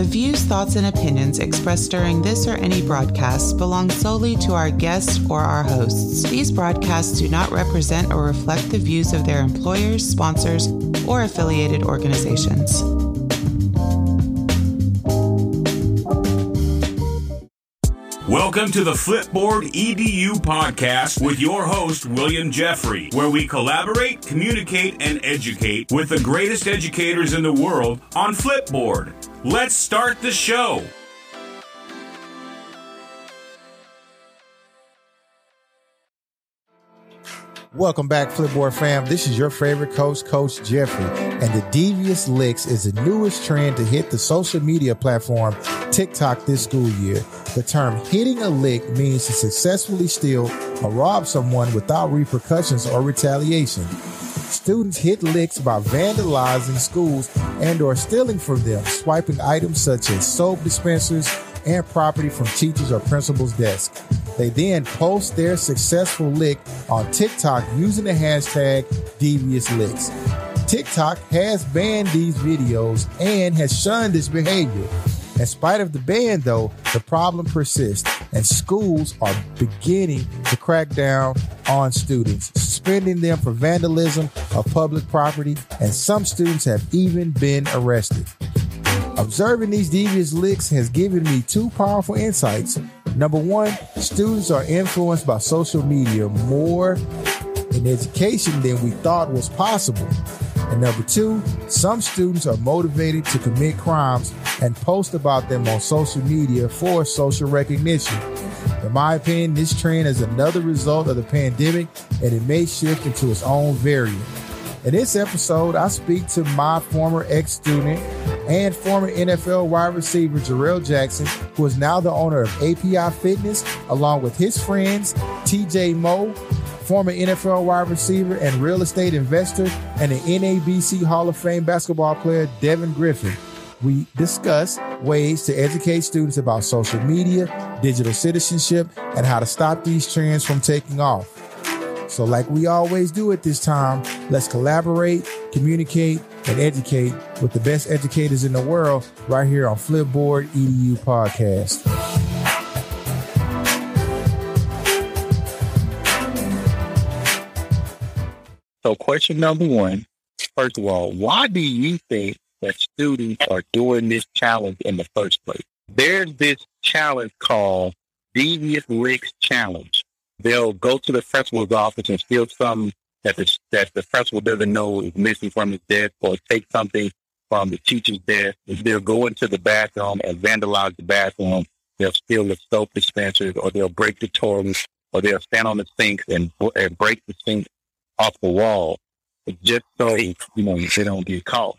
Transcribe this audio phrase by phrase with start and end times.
[0.00, 4.70] The views, thoughts, and opinions expressed during this or any broadcast belong solely to our
[4.70, 6.22] guests or our hosts.
[6.22, 10.68] These broadcasts do not represent or reflect the views of their employers, sponsors,
[11.06, 12.99] or affiliated organizations.
[18.30, 25.02] Welcome to the Flipboard EDU podcast with your host, William Jeffrey, where we collaborate, communicate,
[25.02, 29.12] and educate with the greatest educators in the world on Flipboard.
[29.44, 30.84] Let's start the show.
[37.76, 39.06] Welcome back, Flipboard fam.
[39.06, 41.04] This is your favorite coach, Coach Jeffrey.
[41.04, 45.54] And the Devious Licks is the newest trend to hit the social media platform
[45.92, 47.20] TikTok this school year.
[47.54, 50.50] The term hitting a lick means to successfully steal
[50.82, 53.84] or rob someone without repercussions or retaliation.
[53.84, 60.26] Students hit licks by vandalizing schools and or stealing from them, swiping items such as
[60.26, 61.32] soap dispensers
[61.64, 64.02] and property from teachers or principals' desks.
[64.40, 68.86] They then post their successful lick on TikTok using the hashtag
[69.18, 70.08] Devious Licks.
[70.66, 74.88] TikTok has banned these videos and has shunned this behavior.
[75.38, 80.88] In spite of the ban, though, the problem persists, and schools are beginning to crack
[80.88, 81.34] down
[81.68, 87.68] on students, suspending them for vandalism of public property, and some students have even been
[87.74, 88.26] arrested.
[89.18, 92.78] Observing these devious licks has given me two powerful insights.
[93.16, 96.94] Number one, students are influenced by social media more
[97.72, 100.08] in education than we thought was possible.
[100.70, 105.80] And number two, some students are motivated to commit crimes and post about them on
[105.80, 108.18] social media for social recognition.
[108.84, 111.88] In my opinion, this trend is another result of the pandemic
[112.22, 114.22] and it may shift into its own variant.
[114.84, 118.00] In this episode, I speak to my former ex student
[118.50, 123.64] and former NFL wide receiver Jarrell Jackson, who is now the owner of API Fitness,
[123.88, 125.14] along with his friends
[125.44, 126.32] TJ Moe,
[126.82, 129.68] former NFL wide receiver and real estate investor,
[130.00, 133.32] and the NABC Hall of Fame basketball player Devin Griffin.
[133.82, 139.84] We discuss ways to educate students about social media, digital citizenship, and how to stop
[139.84, 141.36] these trends from taking off.
[142.10, 147.12] So, like we always do at this time, let's collaborate, communicate, and educate
[147.42, 151.86] with the best educators in the world right here on Flipboard EDU Podcast.
[158.82, 160.06] So, question number one
[160.56, 165.06] first of all, why do you think that students are doing this challenge in the
[165.14, 165.62] first place?
[165.88, 167.94] There's this challenge called
[168.34, 170.04] Devious Licks Challenge
[170.42, 172.92] they'll go to the principal's office and steal something
[173.24, 177.10] that the, that the principal doesn't know is missing from his desk or take something
[177.48, 178.56] from the teacher's desk.
[178.66, 181.64] If they'll go into the bathroom and vandalize the bathroom.
[181.98, 185.86] They'll steal the soap dispensers or they'll break the toilets or they'll stand on the
[185.98, 187.66] sinks and, and break the sink
[188.18, 188.98] off the wall
[189.62, 191.78] just so, you know, they don't get caught.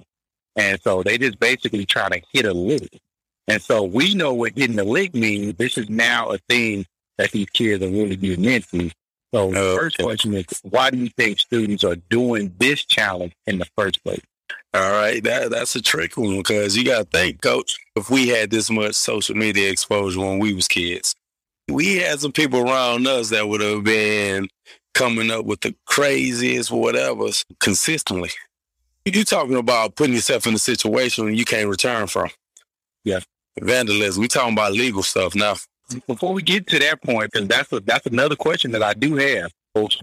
[0.55, 2.99] And so they just basically try to hit a lick.
[3.47, 5.55] And so we know what hitting a lick means.
[5.55, 6.85] This is now a thing
[7.17, 8.91] that these kids are really getting into.
[9.33, 13.33] So the oh, first question is, why do you think students are doing this challenge
[13.47, 14.21] in the first place?
[14.73, 17.77] All right, that that's a trick one because you got to think, Coach.
[17.95, 21.15] If we had this much social media exposure when we was kids,
[21.69, 24.49] we had some people around us that would have been
[24.93, 28.29] coming up with the craziest whatever's consistently.
[29.05, 32.29] You talking about putting yourself in a situation you can't return from.
[33.03, 33.19] Yeah.
[33.59, 34.21] Vandalism.
[34.21, 35.55] We talking about legal stuff now
[36.07, 39.15] before we get to that point, because that's a, that's another question that I do
[39.15, 39.51] have.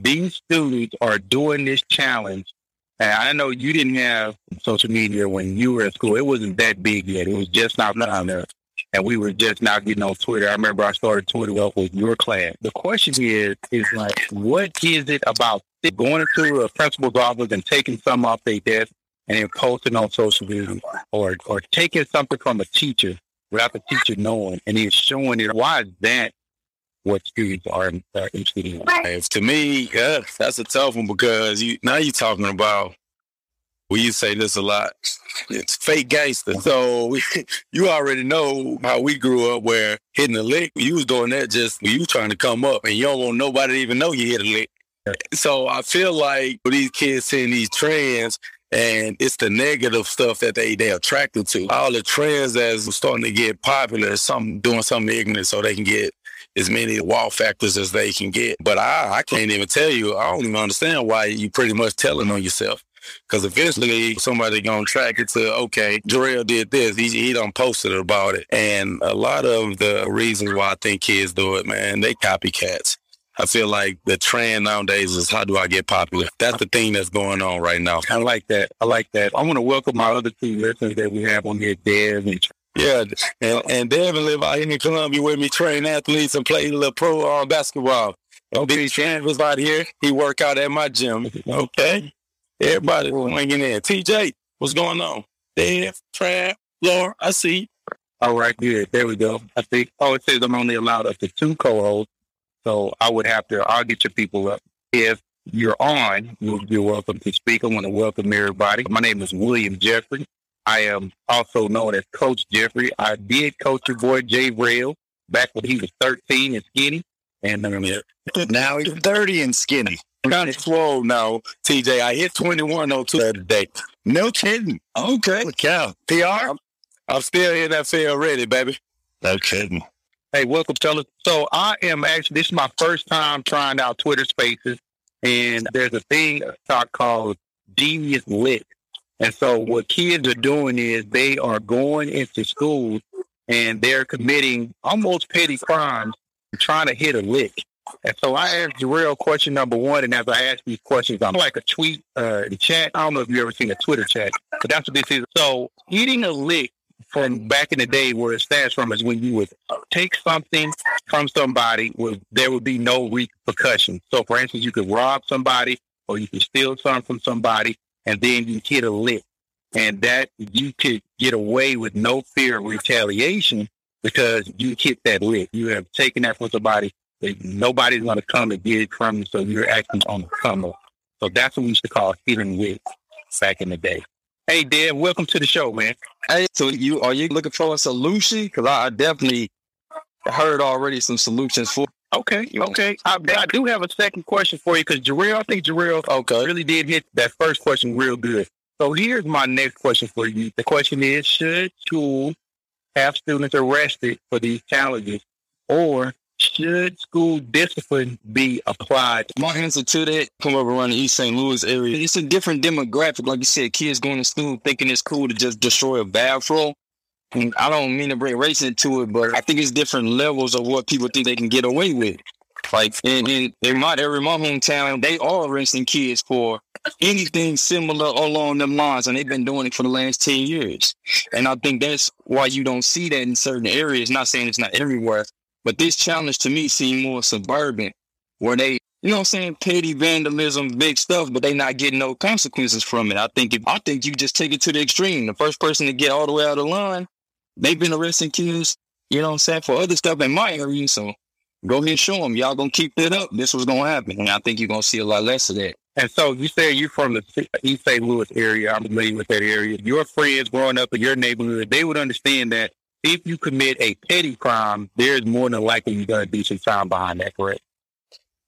[0.01, 2.53] These students are doing this challenge,
[2.99, 6.17] and I know you didn't have social media when you were at school.
[6.17, 7.29] It wasn't that big yet.
[7.29, 8.47] It was just not down there,
[8.93, 10.49] and we were just now getting on Twitter.
[10.49, 12.55] I remember I started Twitter up with your class.
[12.63, 15.63] The question is, is like, what is it about
[15.97, 18.93] going into a principal's office and taking some off their desk
[19.29, 20.81] and then posting on social media,
[21.13, 23.19] or or taking something from a teacher
[23.51, 25.55] without the teacher knowing, and he's showing it.
[25.55, 26.33] Why is that
[27.05, 28.83] what students are, are interested in?
[28.87, 32.95] If, to me, yeah, that's a tough one because you now you're talking about.
[33.91, 34.93] We used to say this a lot.
[35.49, 36.53] It's fake gangster.
[36.55, 37.17] So
[37.73, 41.49] you already know how we grew up where hitting a lick, you was doing that
[41.49, 44.13] just when you trying to come up and you don't want nobody to even know
[44.13, 44.69] you hit a lick.
[45.33, 48.39] So I feel like for these kids seeing these trends,
[48.71, 51.69] and it's the negative stuff that they they attracted to.
[51.69, 55.85] All the trends that's starting to get popular, some doing something ignorant so they can
[55.85, 56.13] get
[56.57, 58.57] as many wow factors as they can get.
[58.63, 60.17] But I, I can't even tell you.
[60.17, 62.85] I don't even understand why you pretty much telling on yourself.
[63.27, 66.97] Because eventually somebody gonna track it to okay, Jarrell did this.
[66.97, 71.01] He he done posted about it, and a lot of the reasons why I think
[71.01, 72.99] kids do it, man, they copycats.
[73.41, 76.27] I feel like the trend nowadays is how do I get popular?
[76.39, 78.01] That's the thing that's going on right now.
[78.11, 78.73] I like that.
[78.81, 79.33] I like that.
[79.35, 82.49] I want to welcome my other two listeners that we have on here, Dev and
[82.77, 83.05] yeah,
[83.41, 86.73] and, and Devin live out here in Columbia with me, train athletes and play a
[86.73, 88.15] little pro uh, basketball.
[88.55, 89.85] Okay, Chan was out here.
[90.01, 91.29] He work out at my gym.
[91.47, 92.13] Okay,
[92.61, 93.81] everybody swinging in.
[93.81, 95.25] TJ, what's going on?
[95.57, 97.69] Dev, Trav, Laura, I see.
[98.21, 98.89] All right, good.
[98.93, 99.41] There we go.
[99.57, 99.91] I think.
[99.99, 102.13] Oh, it says I'm only allowed up to two co-hosts,
[102.65, 103.63] so I would have to.
[103.63, 104.61] I'll get your people up.
[104.93, 107.65] If you're on, you're welcome to speak.
[107.65, 108.85] I want to welcome everybody.
[108.89, 110.27] My name is William Jeffrey.
[110.67, 112.91] I am also known as Coach Jeffrey.
[112.99, 114.95] I did coach your boy Jarrell
[115.29, 117.03] back when he was 13 and skinny.
[117.43, 117.85] And um,
[118.51, 119.99] now he's 30 and skinny.
[120.29, 122.01] Kind of swole now, TJ.
[122.01, 123.67] I hit 2102 the other.
[124.05, 124.81] No kidding.
[124.99, 125.45] Okay.
[125.57, 125.95] Cow.
[126.07, 126.57] PR?
[127.09, 128.77] I'm still in that field ready, baby.
[129.23, 129.83] No kidding.
[130.31, 131.07] Hey, welcome, fellas.
[131.27, 134.79] So I am actually, this is my first time trying out Twitter Spaces.
[135.23, 136.43] And there's a thing
[136.93, 137.39] called
[137.75, 138.67] Devious Lick.
[139.21, 143.01] And so what kids are doing is they are going into schools
[143.49, 146.15] and they're committing almost petty crimes
[146.59, 147.65] trying to hit a lick.
[148.05, 151.33] And so I asked Jarrell question number one, and as I ask these questions, I'm
[151.33, 152.91] like a tweet, uh, the chat.
[152.95, 155.25] I don't know if you've ever seen a Twitter chat, but that's what this is.
[155.35, 156.71] So hitting a lick
[157.07, 159.49] from back in the day where it stands from is when you would
[159.91, 160.73] take something
[161.07, 164.01] from somebody where there would be no repercussion.
[164.11, 168.21] So for instance, you could rob somebody or you could steal something from somebody and
[168.21, 169.23] then you hit a lick.
[169.75, 173.69] And that you could get away with no fear of retaliation
[174.03, 175.51] because you hit that lick.
[175.53, 179.19] You have taken that from somebody that nobody's going to come and get it from
[179.19, 180.79] you, so you're acting on the come up.
[181.21, 182.81] So that's what we used to call hitting lick
[183.41, 184.03] back in the day.
[184.49, 185.95] Hey, Dad, welcome to the show, man.
[186.27, 188.45] Hey, so you are you looking for a solution?
[188.45, 189.51] Because I definitely
[190.25, 192.97] heard already some solutions for Okay, okay.
[193.05, 196.47] I, I, do have a second question for you because Jarrell, I think Jarrell okay.
[196.47, 198.49] really did hit that first question real good.
[198.81, 200.51] So here's my next question for you.
[200.57, 202.35] The question is, should schools
[202.97, 205.21] have students arrested for these challenges
[205.69, 209.27] or should school discipline be applied?
[209.39, 211.37] My answer to that, come over around the East St.
[211.37, 213.27] Louis area, it's a different demographic.
[213.27, 216.75] Like you said, kids going to school thinking it's cool to just destroy a bathroom.
[217.35, 220.67] I don't mean to bring race into it, but I think it's different levels of
[220.67, 222.17] what people think they can get away with.
[222.73, 226.61] Like in, in, in my area, my hometown, they are arresting kids for
[227.01, 230.95] anything similar along them lines, and they've been doing it for the last 10 years.
[231.33, 234.11] And I think that's why you don't see that in certain areas.
[234.11, 235.25] Not saying it's not everywhere,
[235.65, 237.93] but this challenge to me seemed more suburban,
[238.39, 238.73] where they,
[239.03, 242.83] you know what I'm saying, petty vandalism, big stuff, but they not getting no consequences
[242.83, 243.17] from it.
[243.17, 245.27] I think if I think you just take it to the extreme.
[245.27, 247.07] The first person to get all the way out of line
[247.59, 248.77] they've been arresting kids,
[249.11, 250.89] you know what I'm saying, for other stuff in my area.
[250.89, 251.13] So
[251.67, 252.37] go ahead and show them.
[252.37, 253.31] Y'all gonna keep it up.
[253.33, 254.19] This was gonna happen.
[254.21, 255.77] And I think you're gonna see a lot less of that.
[255.97, 258.03] And so you say you're from the East St.
[258.03, 258.73] Louis area.
[258.73, 259.79] I'm familiar with that area.
[259.83, 262.73] Your friends growing up in your neighborhood, they would understand that
[263.03, 266.89] if you commit a petty crime, there's more than likely you're gonna do some time
[266.89, 267.61] behind that, correct?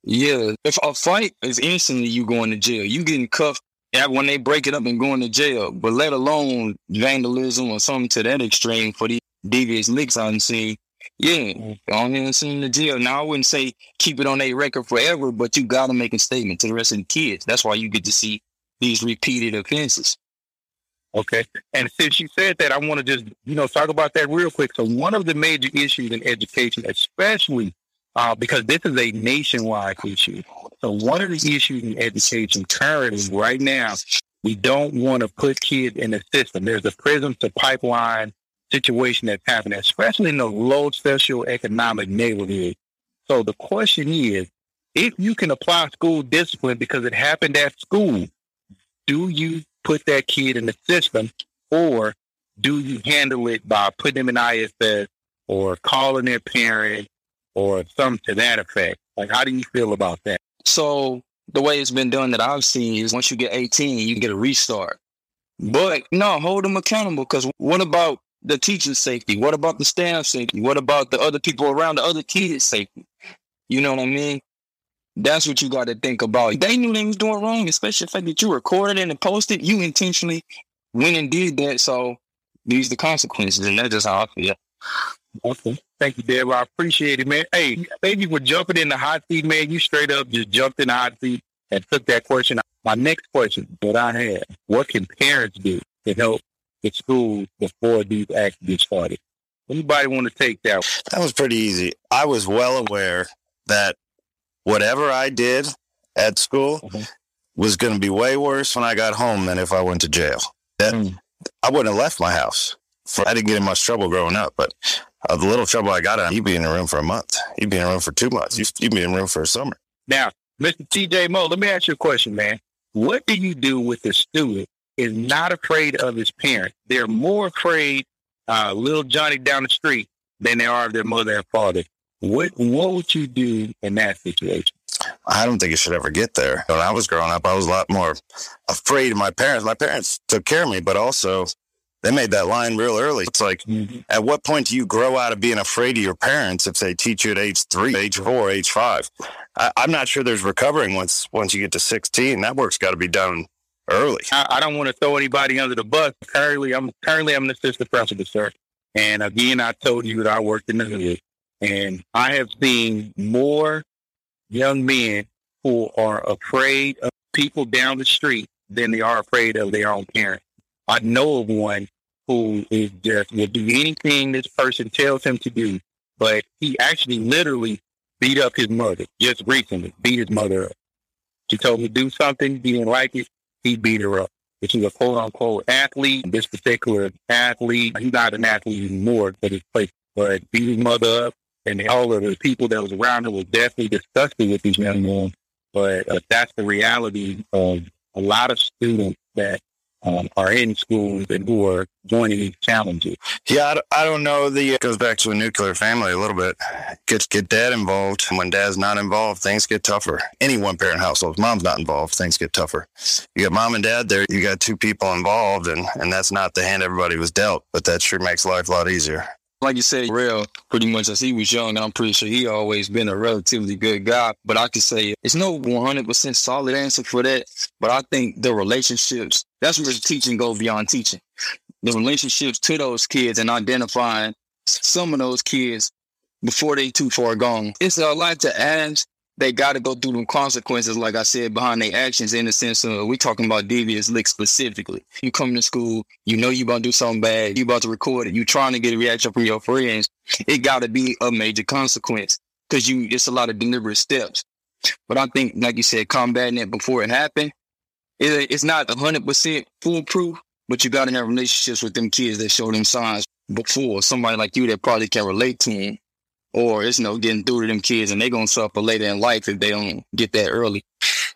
[0.02, 0.55] Yeah.
[0.64, 3.62] If a fight is instantly you going to jail, you getting cuffed
[4.08, 8.09] when they break it up and going to jail, but let alone vandalism or something
[8.11, 10.76] to that extreme for these devious licks on scene.
[11.19, 12.99] Yeah, on and send the jail.
[12.99, 16.19] Now I wouldn't say keep it on a record forever, but you gotta make a
[16.19, 17.45] statement to the rest of the kids.
[17.45, 18.42] That's why you get to see
[18.80, 20.16] these repeated offenses.
[21.14, 21.45] Okay.
[21.73, 24.50] And since you said that, I want to just, you know, talk about that real
[24.50, 24.75] quick.
[24.75, 27.75] So one of the major issues in education, especially
[28.17, 30.43] uh, because this is a nationwide issue.
[30.81, 33.95] So one of the issues in education currently, right now,
[34.43, 36.64] we don't want to put kids in the system.
[36.64, 38.33] There's a prison to pipeline
[38.73, 42.76] situation that's happening, especially in the low socioeconomic neighborhood.
[43.26, 44.49] So the question is,
[44.95, 48.26] if you can apply school discipline because it happened at school,
[49.07, 51.30] do you put that kid in the system
[51.70, 52.14] or
[52.60, 55.08] do you handle it by putting them in ISS
[55.49, 57.08] or calling their parent
[57.54, 58.99] or something to that effect?
[59.16, 60.40] Like, how do you feel about that?
[60.64, 61.22] So
[61.52, 64.30] the way it's been done that I've seen is once you get 18, you get
[64.30, 64.99] a restart.
[65.58, 69.37] But no, hold them accountable because what about the teacher's safety?
[69.37, 70.60] What about the staff safety?
[70.60, 73.04] What about the other people around the other kids' safety?
[73.68, 74.40] You know what I mean?
[75.17, 76.59] That's what you got to think about.
[76.61, 79.67] They knew they was doing wrong, especially the fact that you recorded it and posted.
[79.67, 80.45] You intentionally
[80.93, 81.81] went and did that.
[81.81, 82.17] So
[82.64, 84.55] these the consequences, and that's just how I feel.
[85.45, 85.79] Okay.
[85.99, 86.50] Thank you, Deb.
[86.50, 87.45] I appreciate it, man.
[87.52, 89.71] Hey, thank you for jumping in the hot seat, man.
[89.71, 92.59] You straight up just jumped in the hot seat and took that question.
[92.85, 96.40] My next question that I have, what can parents do to help
[96.83, 99.19] the schools before these acts get started?
[99.69, 100.83] Anybody want to take that?
[101.11, 101.93] That was pretty easy.
[102.11, 103.26] I was well aware
[103.67, 103.97] that
[104.64, 105.67] whatever I did
[106.17, 107.09] at school Mhm.
[107.57, 110.09] was going to be way worse when I got home than if I went to
[110.09, 110.40] jail.
[110.79, 111.19] That Mm.
[111.62, 112.76] I wouldn't have left my house.
[113.07, 114.73] For, I didn't get in much trouble growing up, but
[115.29, 117.37] uh, the little trouble I got in, you'd be in a room for a month.
[117.59, 118.59] You'd be in a room for two months.
[118.59, 119.76] You'd, you'd be in a room for a summer.
[120.09, 120.87] Now, Mr.
[120.88, 122.61] TJ Moe, let me ask you a question, man.
[122.93, 126.76] What do you do with a student is not afraid of his parents?
[126.87, 128.05] They're more afraid
[128.49, 130.09] uh, little Johnny down the street
[130.40, 131.83] than they are of their mother and father.
[132.20, 134.76] What what would you do in that situation?
[135.26, 136.64] I don't think it should ever get there.
[136.66, 138.16] When I was growing up, I was a lot more
[138.68, 139.64] afraid of my parents.
[139.64, 141.46] My parents took care of me, but also
[142.02, 143.24] they made that line real early.
[143.24, 144.00] It's like, mm-hmm.
[144.08, 146.94] at what point do you grow out of being afraid of your parents if they
[146.94, 149.10] teach you at age three, age four, age five?
[149.56, 152.40] I, I'm not sure there's recovering once once you get to 16.
[152.40, 153.46] That work's got to be done
[153.90, 154.22] early.
[154.32, 156.14] I, I don't want to throw anybody under the bus.
[156.26, 158.50] Currently, I'm currently I'm an assistant principal, sir.
[158.94, 161.20] And again, I told you that I worked in the hood,
[161.61, 163.83] and I have seen more
[164.49, 165.26] young men
[165.62, 170.07] who are afraid of people down the street than they are afraid of their own
[170.14, 170.45] parents.
[170.88, 171.88] I know of one
[172.26, 175.81] who is just will do anything this person tells him to do,
[176.19, 177.81] but he actually literally
[178.21, 179.93] beat up his mother just recently.
[180.00, 180.73] Beat his mother up.
[181.50, 182.52] She told him to do something.
[182.62, 183.29] He didn't like it
[183.62, 184.31] he beat her up.
[184.62, 189.52] If she's a quote unquote athlete, this particular athlete, he's not an athlete anymore, but
[189.52, 191.35] his place, but beat his mother up.
[191.67, 195.02] And all of the people that was around her was definitely disgusted with these young
[195.02, 195.33] men.
[195.73, 197.81] But uh, that's the reality of
[198.14, 199.61] a lot of students that
[200.02, 203.17] um, are in schools and who are joining these challenges.
[203.49, 204.49] Yeah, I, don't- don't know.
[204.50, 206.57] The it goes back to a nuclear family a little bit.
[207.07, 208.26] Get get dad involved.
[208.31, 210.21] When dad's not involved, things get tougher.
[210.40, 212.87] Any one parent household, mom's not involved, things get tougher.
[213.37, 214.25] You got mom and dad there.
[214.31, 217.64] You got two people involved, and and that's not the hand everybody was dealt.
[217.73, 219.29] But that sure makes life a lot easier.
[219.61, 222.88] Like you said, real pretty much as he was young, I'm pretty sure he always
[222.88, 224.33] been a relatively good guy.
[224.45, 227.45] But I could say it's no 100% solid answer for that.
[227.79, 231.21] But I think the relationships, that's where teaching goes beyond teaching.
[231.83, 234.35] The relationships to those kids and identifying
[234.67, 235.90] some of those kids
[236.43, 237.75] before they too far gone.
[237.81, 239.07] It's a lot to ask.
[239.40, 242.52] They got to go through them consequences, like I said, behind their actions in the
[242.52, 245.02] sense of we talking about devious licks specifically.
[245.23, 247.88] You come to school, you know you about to do something bad, you about to
[247.88, 250.11] record it, you trying to get a reaction from your friends.
[250.47, 254.44] It got to be a major consequence because you it's a lot of deliberate steps.
[255.09, 257.50] But I think, like you said, combating it before it happened,
[258.18, 260.38] it, it's not hundred percent foolproof.
[260.68, 264.37] But you got to have relationships with them kids that show them signs before somebody
[264.37, 265.99] like you that probably can relate to them
[266.52, 269.49] or it's no getting through to them kids and they're gonna suffer later in life
[269.49, 270.85] if they don't get that early.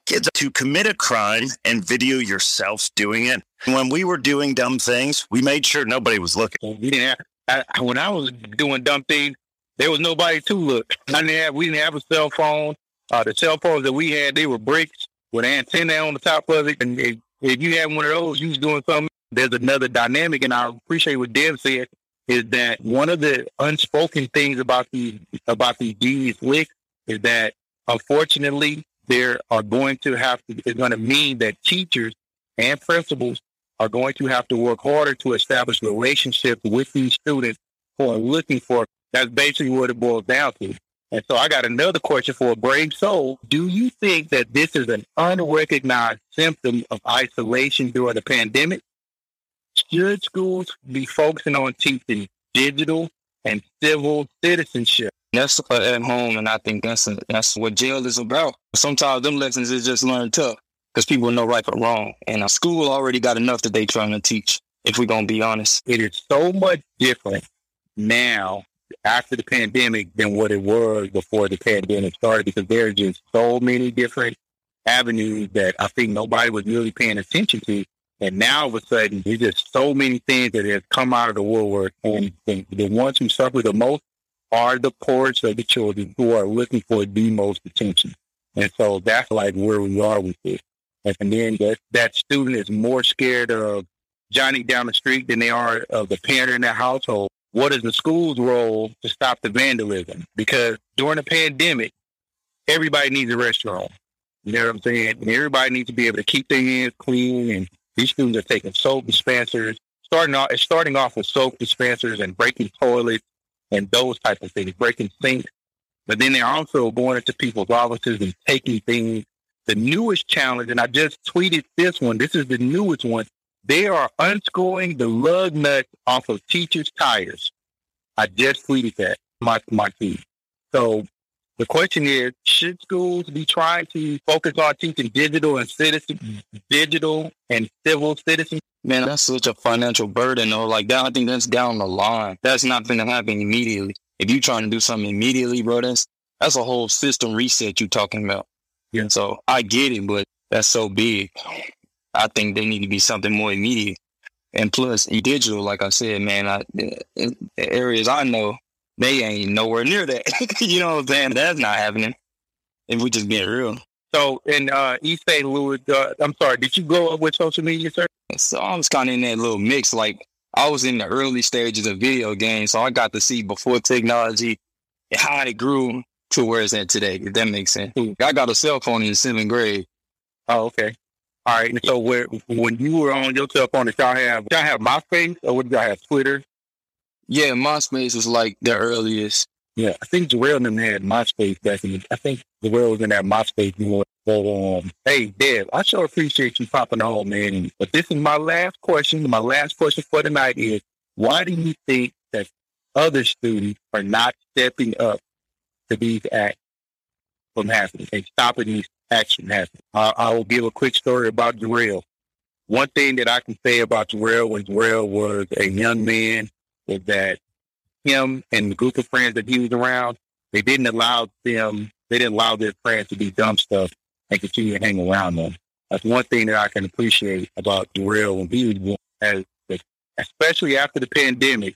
[0.07, 3.43] Kids, to commit a crime and video yourself doing it.
[3.65, 6.83] When we were doing dumb things, we made sure nobody was looking.
[6.93, 7.19] Have,
[7.49, 9.37] I, when I was doing dumb things,
[9.79, 10.95] there was nobody to look.
[11.09, 12.75] I didn't have, we didn't have a cell phone.
[13.11, 16.49] Uh, the cell phones that we had, they were bricks with antenna on the top
[16.49, 16.83] of it.
[16.83, 19.09] And if, if you had one of those, you was doing something.
[19.33, 21.89] There's another dynamic, and I appreciate what Dev said
[22.29, 26.75] is that one of the unspoken things about these about these devious licks
[27.07, 27.55] is that
[27.89, 32.15] unfortunately there are going to have to it's going to mean that teachers
[32.57, 33.41] and principals
[33.81, 37.59] are going to have to work harder to establish relationships with these students
[37.99, 40.75] who are looking for that's basically what it boils down to.
[41.13, 43.39] And so I got another question for a brave soul.
[43.47, 48.81] Do you think that this is an unrecognized symptom of isolation during the pandemic?
[49.93, 53.11] Should schools be focusing on teaching digital
[53.45, 55.13] and civil citizenship?
[55.33, 58.55] That's at home, and I think that's a, that's what jail is about.
[58.75, 60.57] Sometimes them lessons is just learned tough
[60.93, 64.13] because people know right from wrong, and a school already got enough that they trying
[64.13, 64.61] to teach.
[64.85, 67.45] If we're gonna be honest, It is so much different
[67.97, 68.65] now
[69.05, 73.23] after the pandemic than what it was before the pandemic started because there are just
[73.33, 74.37] so many different
[74.87, 77.85] avenues that I think nobody was really paying attention to.
[78.21, 81.35] And now of a sudden, there's just so many things that have come out of
[81.35, 81.93] the woodwork.
[82.03, 84.03] And the, the ones who suffer the most
[84.53, 88.15] are the poorest of the children who are looking for the most attention.
[88.57, 90.61] And so that's like where we are with this.
[91.05, 93.85] And then that, that student is more scared of
[94.31, 97.29] Johnny down the street than they are of the parent in that household.
[97.53, 100.25] What is the school's role to stop the vandalism?
[100.35, 101.93] Because during the pandemic,
[102.67, 103.91] everybody needs a restroom.
[104.45, 105.19] You know what I'm saying?
[105.21, 107.51] And everybody needs to be able to keep their hands clean.
[107.51, 112.37] And these students are taking soap dispensers, starting off, starting off with soap dispensers and
[112.37, 113.25] breaking toilets
[113.71, 115.51] and those type of things, breaking sinks.
[116.07, 119.25] But then they're also going into people's offices and taking things
[119.67, 122.19] the newest challenge, and I just tweeted this one.
[122.19, 123.27] This is the newest one.
[123.65, 127.51] They are unscrewing the lug nuts off of teachers' tires.
[128.17, 130.23] I just tweeted that my my tweet.
[130.73, 131.07] So
[131.59, 137.31] the question is, should schools be trying to focus on teaching digital and citizen, digital
[137.49, 138.59] and civil citizen?
[138.83, 140.67] Man, that's such a financial burden, though.
[140.67, 142.39] Like that, I think that's down the line.
[142.43, 143.95] That's not going to happen immediately.
[144.19, 146.07] If you're trying to do something immediately, bro, that's
[146.41, 148.47] that's a whole system reset you're talking about.
[148.93, 149.09] Yeah.
[149.09, 151.31] So I get it, but that's so big.
[152.13, 153.99] I think they need to be something more immediate.
[154.53, 156.63] And plus, digital, like I said, man, I,
[157.59, 158.57] areas I know,
[158.99, 160.23] they ain't nowhere near that.
[160.61, 161.31] you know what I'm saying?
[161.35, 162.15] That's not happening.
[162.89, 163.79] If we just being real.
[164.15, 165.45] So in uh, East St.
[165.45, 168.07] Louis, uh, I'm sorry, did you grow up with social media, sir?
[168.37, 169.93] So I was kind of in that little mix.
[169.93, 173.43] Like I was in the early stages of video games, so I got to see
[173.43, 174.59] before technology
[175.11, 177.17] and how it grew to where it's at today.
[177.17, 177.93] If that makes sense.
[178.21, 179.87] I got a cell phone in seventh grade.
[180.49, 180.95] Oh, okay.
[181.47, 181.79] All right.
[181.85, 184.81] So where when you were on your cell phone, did y'all have did y'all have
[184.81, 186.43] MySpace or what did y'all have Twitter?
[187.29, 189.49] Yeah, MySpace was like the earliest.
[189.77, 193.01] Yeah, I think Jarrell and them had MySpace back in the, I think Jarrell was
[193.01, 194.05] in that MySpace more.
[194.27, 197.71] But um, hey, Deb, I sure appreciate you popping on, man.
[197.79, 199.29] But this is my last question.
[199.29, 200.81] My last question for tonight is
[201.17, 202.49] why do you think that
[202.95, 205.19] other students are not stepping up
[205.91, 206.59] to these acts
[207.55, 209.83] from happening and stopping these actions happening?
[209.93, 212.03] I, I will give a quick story about Jarrell.
[212.67, 216.49] One thing that I can say about Jarrell when Jarrell was a young man
[216.87, 217.39] was that
[218.05, 220.19] him and the group of friends that he was around,
[220.53, 223.91] they didn't allow them, they didn't allow their friends to do dumb stuff
[224.31, 225.57] and continue to hang around them.
[225.91, 229.45] That's one thing that I can appreciate about Jarrell when he was as
[230.19, 231.75] especially after the pandemic.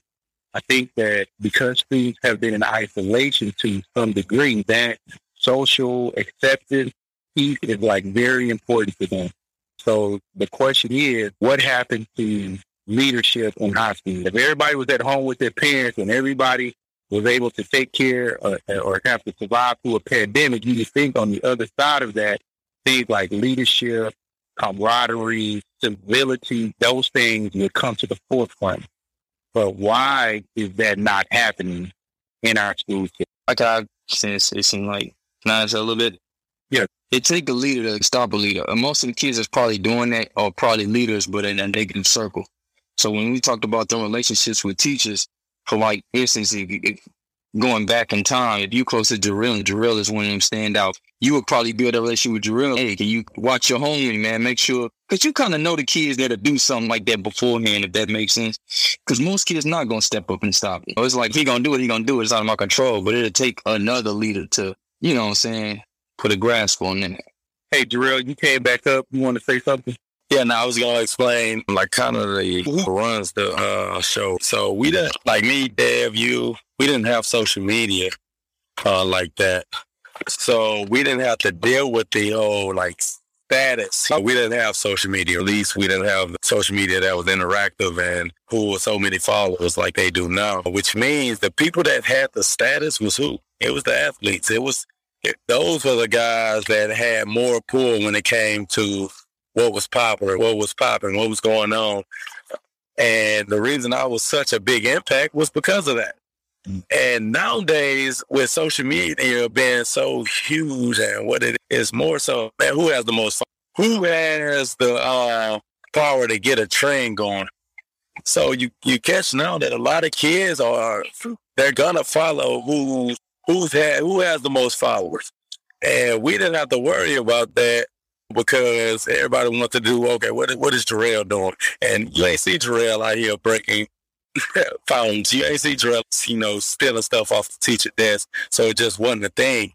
[0.53, 4.97] I think that because students have been in isolation to some degree, that
[5.35, 6.91] social acceptance
[7.35, 9.29] piece is like very important to them.
[9.77, 12.57] So the question is, what happened to
[12.89, 14.25] leadership in high school.
[14.27, 16.75] If everybody was at home with their parents and everybody
[17.09, 20.93] was able to take care or, or have to survive through a pandemic, you just
[20.93, 22.41] think on the other side of that,
[22.85, 24.13] things like leadership,
[24.57, 28.85] camaraderie, civility, those things would come to the forefront.
[29.53, 31.91] But why is that not happening
[32.43, 33.09] in our schools?
[33.47, 35.13] Like I since it seemed like
[35.45, 36.19] nice a little bit.
[36.69, 36.85] Yeah.
[37.11, 38.63] It take a leader to stop a leader.
[38.67, 41.67] And most of the kids is probably doing that or probably leaders, but in a
[41.67, 42.45] negative circle.
[42.99, 45.27] So when we talked about the relationships with teachers,
[45.65, 46.99] for like instance, if,
[47.57, 50.41] going back in time, if you close to Jarrell and Jarrell is one of them
[50.41, 52.77] stand out, you would probably build a relationship with Jarrell.
[52.77, 54.43] Hey, can you watch your homie, man?
[54.43, 57.85] Make sure, because you kind of know the kids that'll do something like that beforehand,
[57.85, 58.59] if that makes sense.
[59.05, 60.95] Because most kids not going to step up and stop it.
[60.97, 62.23] It's like, he going to do it, he going to do it.
[62.23, 63.01] It's out of my control.
[63.01, 65.83] But it'll take another leader to, you know what I'm saying,
[66.17, 67.21] put a grasp on it.
[67.71, 69.05] Hey, Jarrell, you came back up.
[69.09, 69.95] You want to say something?
[70.29, 74.37] Yeah, now I was gonna explain like kind of the who runs the uh, show.
[74.41, 76.55] So we didn't like me, Dev, you.
[76.77, 78.11] We didn't have social media
[78.85, 79.65] uh, like that,
[80.27, 83.01] so we didn't have to deal with the whole like
[83.49, 84.11] status.
[84.21, 85.39] We didn't have social media.
[85.39, 89.17] At least we didn't have social media that was interactive and who with so many
[89.17, 90.61] followers like they do now.
[90.61, 93.39] Which means the people that had the status was who?
[93.59, 94.51] It was the athletes.
[94.51, 94.85] It was
[95.47, 99.09] those were the guys that had more pull when it came to
[99.59, 102.03] what was popular, what was popping, what was going on.
[102.97, 106.15] And the reason I was such a big impact was because of that.
[106.91, 112.73] And nowadays, with social media being so huge and what it is more so, man,
[112.73, 113.41] who has the most,
[113.77, 115.59] who has the uh,
[115.93, 117.47] power to get a trend going?
[118.25, 121.05] So you you catch now that a lot of kids are
[121.55, 123.15] they're gonna follow who
[123.47, 125.31] who's had who has the most followers,
[125.81, 127.87] and we didn't have to worry about that
[128.33, 130.31] because everybody wants to do okay.
[130.31, 131.53] What what is Jarrell doing?
[131.81, 133.87] And you ain't see Jarrell out here breaking
[134.87, 135.33] phones.
[135.33, 138.27] You ain't see Jarrell, you know, stealing stuff off the teacher desk.
[138.51, 139.73] So it just wasn't a thing.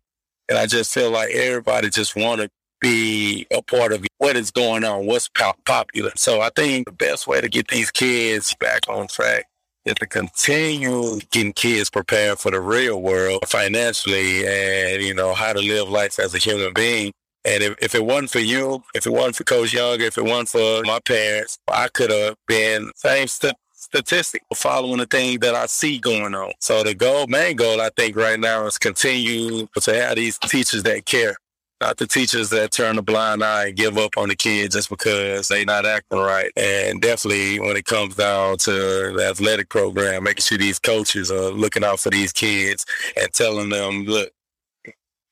[0.48, 4.50] And I just feel like everybody just want to be a part of what is
[4.50, 5.30] going on, what's
[5.64, 6.12] popular.
[6.16, 9.46] So I think the best way to get these kids back on track
[9.86, 15.52] is to continue getting kids prepared for the real world financially and, you know, how
[15.52, 17.12] to live life as a human being
[17.44, 20.24] and if, if it wasn't for you, if it wasn't for Coach Young, if it
[20.24, 25.54] wasn't for my parents, I could have been same st- statistic following the thing that
[25.54, 26.52] I see going on.
[26.58, 30.82] So the goal, main goal, I think right now is continue to have these teachers
[30.84, 31.36] that care.
[31.80, 34.88] Not the teachers that turn a blind eye and give up on the kids just
[34.88, 36.50] because they not acting right.
[36.56, 41.50] And definitely when it comes down to the athletic program, making sure these coaches are
[41.50, 42.86] looking out for these kids
[43.20, 44.30] and telling them, look,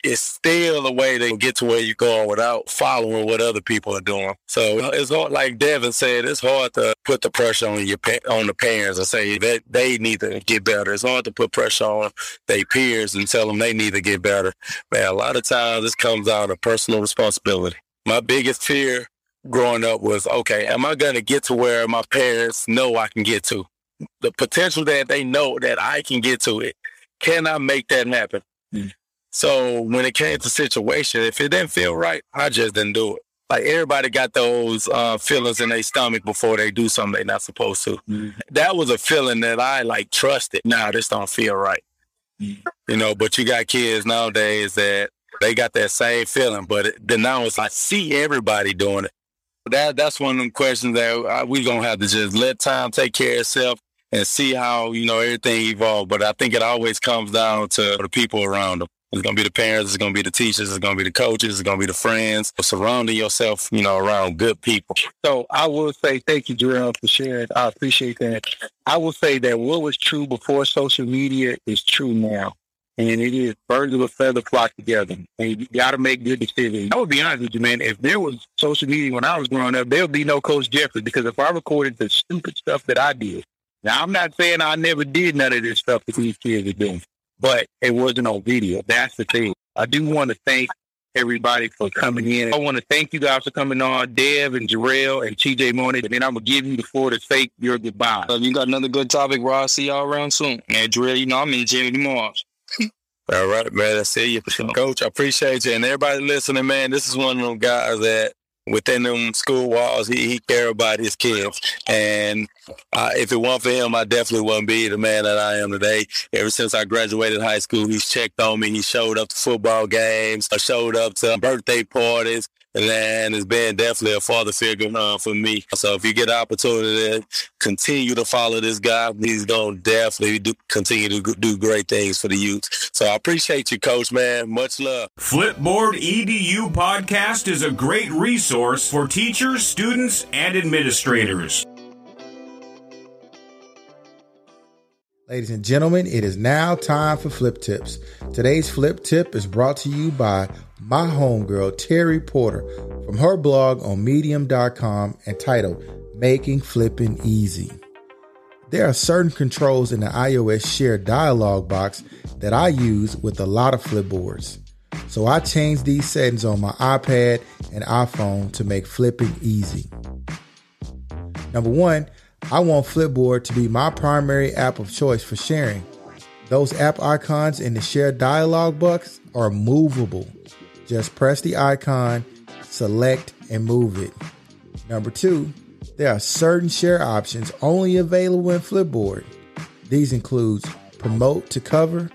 [0.03, 3.97] it's still a way to get to where you're going without following what other people
[3.97, 4.35] are doing.
[4.49, 8.47] So it's hard, like Devin said, it's hard to put the pressure on your on
[8.47, 10.93] the parents and say that they need to get better.
[10.93, 12.11] It's hard to put pressure on
[12.49, 14.53] their peers and tell them they need to get better.
[14.91, 17.77] Man, a lot of times this comes out of personal responsibility.
[18.07, 19.07] My biggest fear
[19.49, 23.09] growing up was, okay, am I going to get to where my parents know I
[23.09, 23.65] can get to?
[24.21, 26.75] The potential that they know that I can get to it.
[27.21, 28.43] Can I make that happen?
[28.75, 28.93] Mm.
[29.33, 33.17] So when it came to situation, if it didn't feel right, I just didn't do
[33.17, 33.23] it.
[33.49, 37.43] Like everybody got those uh, feelings in their stomach before they do something they're not
[37.43, 37.99] supposed to.
[38.09, 38.35] Mm.
[38.51, 40.61] That was a feeling that I like trusted.
[40.65, 41.83] Now nah, this don't feel right.
[42.41, 42.63] Mm.
[42.89, 47.07] You know, but you got kids nowadays that they got that same feeling, but it,
[47.07, 49.13] then now it's like see everybody doing it.
[49.71, 53.13] That that's one of them questions that we gonna have to just let time take
[53.13, 53.79] care of itself
[54.13, 56.09] and see how you know everything evolve.
[56.09, 58.89] But I think it always comes down to the people around them.
[59.13, 59.91] It's gonna be the parents.
[59.91, 60.71] It's gonna be the teachers.
[60.71, 61.51] It's gonna be the coaches.
[61.51, 62.53] It's gonna be the friends.
[62.61, 64.97] Surrounding yourself, you know, around good people.
[65.25, 67.49] So I will say thank you, Jarrell, for sharing.
[67.55, 68.47] I appreciate that.
[68.87, 72.55] I will say that what was true before social media is true now.
[72.99, 75.17] And it is birds of a feather flock together.
[75.39, 76.91] And you got to make good decisions.
[76.93, 77.81] I would be honest with you, man.
[77.81, 80.71] If there was social media when I was growing up, there would be no Coach
[80.71, 83.45] Jeffrey because if I recorded the stupid stuff that I did,
[83.83, 86.73] now I'm not saying I never did none of this stuff that these kids are
[86.73, 87.03] doing
[87.43, 88.81] but it wasn't on video.
[88.87, 89.53] That's the thing.
[89.77, 90.71] I do want to thank
[91.15, 92.55] everybody for coming in.
[92.55, 96.05] I want to thank you guys for coming on, Dev and Jarrell and TJ Morning.
[96.05, 98.27] And then I'm going to give you the floor to say your goodbye.
[98.31, 99.53] Uh, you got another good topic, bro.
[99.53, 100.63] I'll see y'all around soon.
[100.69, 102.45] And Jarrell, you know, I'm in Jimmy Mars.
[103.33, 103.99] All right, man.
[103.99, 104.43] I see you.
[104.43, 105.73] Coach, I appreciate you.
[105.73, 108.35] And everybody listening, man, this is one of them guys that
[108.67, 111.61] within them school walls, he, he care about his kids.
[111.87, 112.49] And
[112.93, 115.73] uh, if it weren't for him, I definitely wouldn't be the man that I am
[115.73, 116.07] today.
[116.33, 118.71] Ever since I graduated high school, he's checked on me.
[118.71, 123.77] He showed up to football games, I showed up to birthday parties, and it's been
[123.77, 125.65] definitely a father figure uh, for me.
[125.75, 127.27] So if you get an opportunity to
[127.61, 132.19] continue to follow this guy, he's going to definitely do, continue to do great things
[132.19, 132.69] for the youth.
[132.93, 134.51] So I appreciate you, Coach, man.
[134.51, 135.11] Much love.
[135.19, 141.67] Flipboard EDU podcast is a great resource for teachers, students, and administrators.
[145.29, 147.99] Ladies and gentlemen, it is now time for Flip Tips.
[148.35, 150.47] Today's Flip Tip is brought to you by
[150.85, 152.65] my homegirl, Terry Porter,
[153.07, 155.83] from her blog on medium.com entitled
[156.17, 157.71] Making Flipping Easy.
[158.71, 162.03] There are certain controls in the iOS share dialog box
[162.39, 164.59] that I use with a lot of flipboards.
[165.09, 167.43] So I changed these settings on my iPad
[167.73, 169.89] and iPhone to make flipping easy.
[171.53, 172.09] Number one,
[172.51, 175.85] I want Flipboard to be my primary app of choice for sharing.
[176.49, 180.27] Those app icons in the share dialog box are movable.
[180.93, 182.23] Just press the icon,
[182.65, 184.13] select, and move it.
[184.91, 185.51] Number two,
[185.97, 189.25] there are certain share options only available in Flipboard.
[189.89, 190.65] These include
[190.99, 192.11] promote to cover,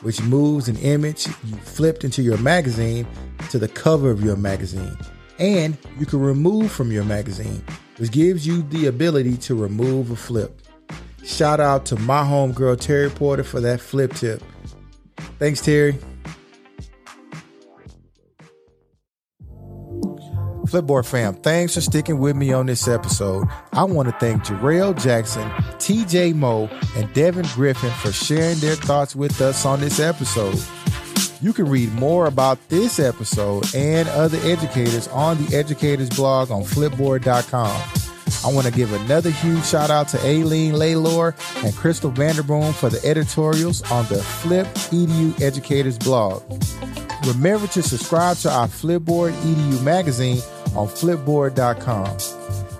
[0.00, 3.06] which moves an image you flipped into your magazine
[3.50, 4.96] to the cover of your magazine.
[5.38, 7.62] And you can remove from your magazine,
[7.98, 10.58] which gives you the ability to remove a flip.
[11.22, 14.42] Shout out to my homegirl Terry Porter for that flip tip.
[15.38, 15.98] Thanks, Terry.
[20.72, 23.46] Flipboard fam, thanks for sticking with me on this episode.
[23.74, 29.14] I want to thank Jarrell Jackson, TJ Moe, and Devin Griffin for sharing their thoughts
[29.14, 30.58] with us on this episode.
[31.42, 36.62] You can read more about this episode and other educators on the educators blog on
[36.62, 37.82] flipboard.com.
[38.42, 42.88] I want to give another huge shout out to Aileen Laylor and Crystal Vanderboom for
[42.88, 46.42] the editorials on the Flip EDU Educators blog.
[47.26, 50.40] Remember to subscribe to our Flipboard EDU magazine
[50.76, 52.18] on flipboard.com.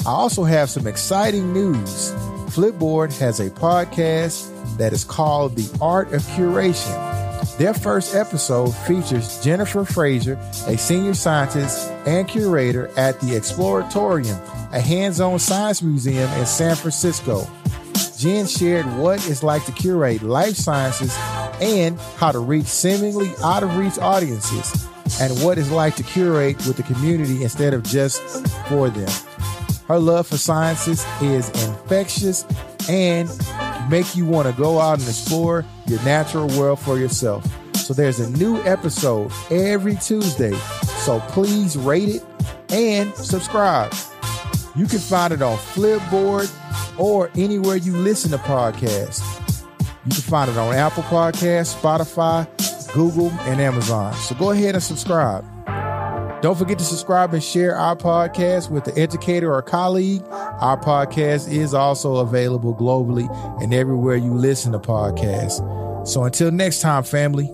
[0.05, 2.13] I also have some exciting news.
[2.51, 7.59] Flipboard has a podcast that is called The Art of Curation.
[7.59, 10.35] Their first episode features Jennifer Frazier,
[10.67, 14.39] a senior scientist and curator at the Exploratorium,
[14.73, 17.47] a hands on science museum in San Francisco.
[18.19, 21.17] Jen shared what it's like to curate life sciences
[21.61, 24.89] and how to reach seemingly out of reach audiences
[25.21, 28.21] and what it's like to curate with the community instead of just
[28.69, 29.11] for them.
[29.89, 32.47] Her love for sciences is infectious
[32.89, 33.29] and
[33.91, 37.45] make you want to go out and explore your natural world for yourself.
[37.77, 40.55] So there's a new episode every Tuesday.
[41.05, 42.25] So please rate it
[42.71, 43.93] and subscribe.
[44.75, 46.51] You can find it on Flipboard
[46.99, 49.21] or anywhere you listen to podcasts.
[50.05, 52.49] You can find it on Apple Podcasts, Spotify,
[52.93, 54.13] Google, and Amazon.
[54.15, 55.45] So go ahead and subscribe.
[56.43, 60.25] Don't forget to subscribe and share our podcast with an educator or colleague.
[60.29, 63.29] Our podcast is also available globally
[63.63, 65.63] and everywhere you listen to podcasts.
[66.07, 67.49] So until next time, family,